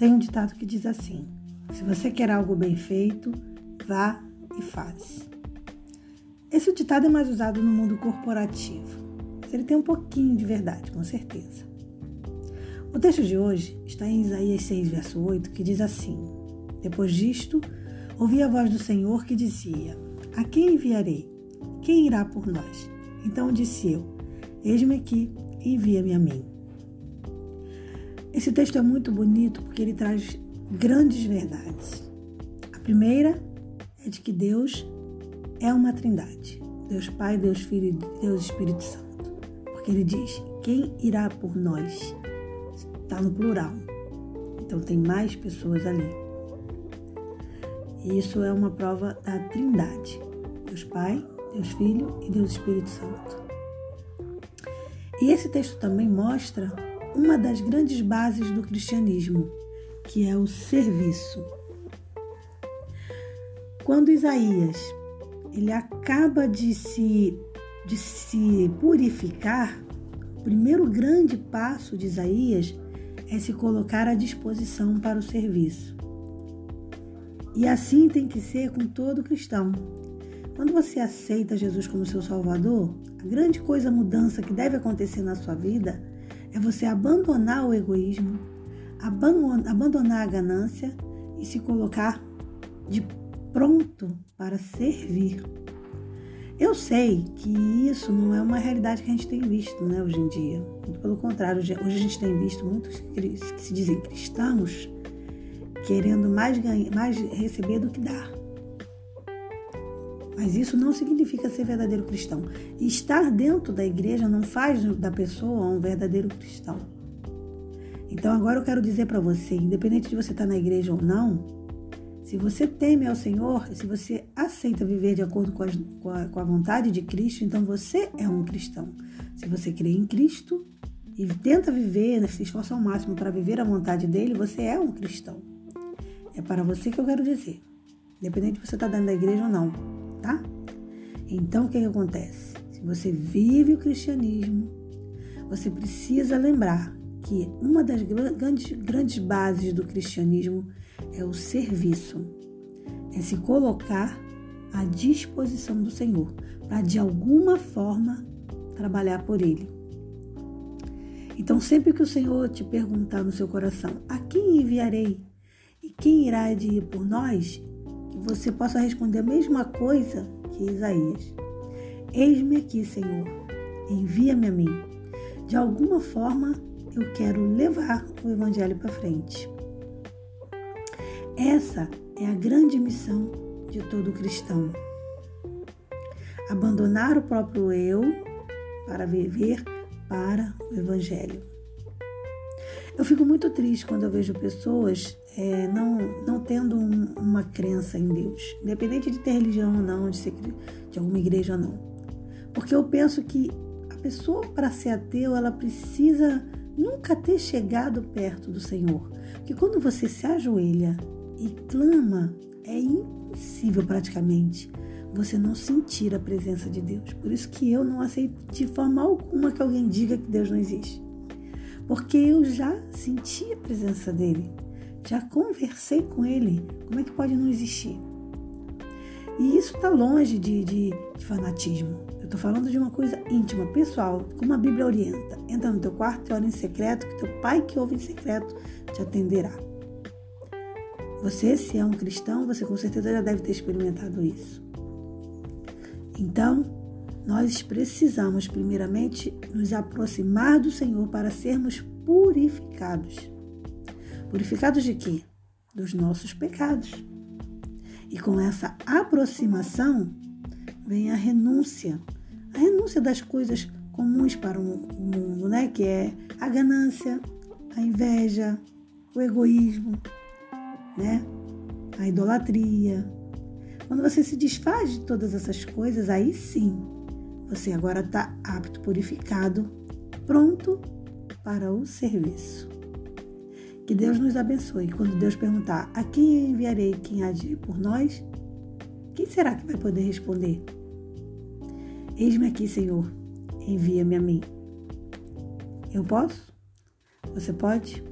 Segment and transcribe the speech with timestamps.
[0.00, 1.28] Tem um ditado que diz assim:
[1.74, 3.30] se você quer algo bem feito,
[3.86, 4.18] vá
[4.58, 5.28] e faz.
[6.50, 8.98] Esse ditado é mais usado no mundo corporativo,
[9.42, 11.68] mas ele tem um pouquinho de verdade, com certeza.
[12.94, 16.16] O texto de hoje está em Isaías 6, verso 8, que diz assim:
[16.80, 17.60] Depois disto,
[18.18, 19.98] ouvi a voz do Senhor que dizia:
[20.34, 21.30] A quem enviarei?
[21.82, 22.88] Quem irá por nós?
[23.22, 24.16] Então disse eu:
[24.64, 25.30] Eis-me aqui,
[25.62, 26.59] envia-me a mim.
[28.40, 30.40] Esse texto é muito bonito porque ele traz
[30.70, 32.10] grandes verdades.
[32.74, 33.38] A primeira
[34.02, 34.90] é de que Deus
[35.60, 36.58] é uma trindade:
[36.88, 39.30] Deus Pai, Deus Filho e Deus Espírito Santo.
[39.74, 42.16] Porque ele diz: quem irá por nós?
[43.02, 43.74] Está no plural.
[44.62, 46.08] Então tem mais pessoas ali.
[48.02, 50.18] E isso é uma prova da trindade:
[50.64, 51.22] Deus Pai,
[51.52, 53.36] Deus Filho e Deus Espírito Santo.
[55.20, 59.50] E esse texto também mostra uma das grandes bases do cristianismo,
[60.04, 61.44] que é o serviço.
[63.84, 64.76] Quando Isaías
[65.52, 67.36] ele acaba de se,
[67.84, 69.82] de se purificar,
[70.36, 72.74] o primeiro grande passo de Isaías
[73.28, 75.96] é se colocar à disposição para o serviço.
[77.54, 79.72] E assim tem que ser com todo cristão.
[80.54, 85.34] Quando você aceita Jesus como seu Salvador, a grande coisa, mudança que deve acontecer na
[85.34, 86.00] sua vida
[86.52, 88.38] é você abandonar o egoísmo,
[89.00, 90.94] abandonar a ganância
[91.38, 92.22] e se colocar
[92.88, 93.02] de
[93.52, 95.42] pronto para servir.
[96.58, 97.48] Eu sei que
[97.88, 100.60] isso não é uma realidade que a gente tem visto né, hoje em dia.
[101.00, 104.88] Pelo contrário, hoje a gente tem visto muitos que se dizem cristãos
[105.86, 108.39] querendo mais, ganhar, mais receber do que dar.
[110.40, 112.42] Mas isso não significa ser verdadeiro cristão.
[112.80, 116.78] Estar dentro da igreja não faz da pessoa um verdadeiro cristão.
[118.10, 121.44] Então agora eu quero dizer para você, independente de você estar na igreja ou não,
[122.24, 126.24] se você teme ao Senhor, se você aceita viver de acordo com, as, com, a,
[126.24, 128.94] com a vontade de Cristo, então você é um cristão.
[129.36, 130.66] Se você crê em Cristo
[131.18, 134.80] e tenta viver, né, se esforça ao máximo para viver a vontade dele, você é
[134.80, 135.42] um cristão.
[136.34, 137.62] É para você que eu quero dizer.
[138.22, 140.42] Independente de você estar dentro da igreja ou não, tá?
[141.28, 142.54] Então o que, que acontece?
[142.72, 144.70] Se você vive o cristianismo,
[145.48, 150.66] você precisa lembrar que uma das grandes, grandes bases do cristianismo
[151.12, 152.24] é o serviço,
[153.12, 154.18] é se colocar
[154.72, 156.32] à disposição do Senhor,
[156.68, 158.24] para de alguma forma
[158.76, 159.68] trabalhar por Ele.
[161.36, 165.20] Então, sempre que o Senhor te perguntar no seu coração, a quem enviarei
[165.82, 167.60] e quem irá ir por nós,
[168.10, 171.34] que você possa responder a mesma coisa que Isaías.
[172.12, 173.26] Eis-me aqui, Senhor,
[173.88, 174.82] envia-me a mim.
[175.46, 176.54] De alguma forma,
[176.96, 179.48] eu quero levar o Evangelho para frente.
[181.36, 181.88] Essa
[182.20, 183.30] é a grande missão
[183.70, 184.70] de todo cristão.
[186.50, 188.02] Abandonar o próprio eu
[188.86, 189.62] para viver
[190.08, 191.49] para o Evangelho.
[193.00, 195.96] Eu fico muito triste quando eu vejo pessoas é, não,
[196.26, 200.34] não tendo um, uma crença em Deus, independente de ter religião ou não, de ser
[200.90, 201.78] de alguma igreja ou não.
[202.52, 203.50] Porque eu penso que
[203.88, 206.44] a pessoa, para ser ateu, ela precisa
[206.76, 209.10] nunca ter chegado perto do Senhor.
[209.36, 210.94] Porque quando você se ajoelha
[211.38, 212.34] e clama,
[212.64, 214.70] é impossível praticamente
[215.14, 217.14] você não sentir a presença de Deus.
[217.14, 220.58] Por isso que eu não aceito de forma alguma que alguém diga que Deus não
[220.58, 221.08] existe.
[221.90, 224.48] Porque eu já senti a presença dele,
[225.04, 226.64] já conversei com ele.
[226.86, 227.98] Como é que pode não existir?
[229.40, 231.98] E isso está longe de, de, de fanatismo.
[232.22, 235.36] Estou falando de uma coisa íntima, pessoal, como a Bíblia orienta.
[235.48, 238.54] Entra no teu quarto e ora em secreto, que teu pai que ouve em secreto
[238.94, 239.50] te atenderá.
[241.24, 244.62] Você, se é um cristão, você com certeza já deve ter experimentado isso.
[246.16, 246.79] Então,
[247.26, 253.30] nós precisamos, primeiramente, nos aproximar do Senhor para sermos purificados.
[254.30, 255.22] Purificados de quê?
[255.74, 256.92] Dos nossos pecados.
[258.08, 260.12] E com essa aproximação
[260.86, 262.00] vem a renúncia
[262.54, 265.68] a renúncia das coisas comuns para o mundo, né?
[265.68, 267.20] Que é a ganância,
[267.76, 268.58] a inveja,
[269.14, 269.98] o egoísmo,
[270.96, 271.22] né?
[271.98, 273.06] A idolatria.
[273.86, 276.78] Quando você se desfaz de todas essas coisas, aí sim,
[277.50, 279.68] você agora está apto, purificado,
[280.24, 280.80] pronto
[281.42, 282.68] para o serviço.
[283.86, 284.88] Que Deus nos abençoe.
[284.88, 288.22] Quando Deus perguntar a quem enviarei quem há de ir por nós,
[289.16, 290.62] quem será que vai poder responder?
[292.16, 293.12] Eis-me aqui, Senhor,
[293.66, 294.40] envia-me a mim.
[295.92, 296.52] Eu posso?
[297.34, 298.09] Você pode?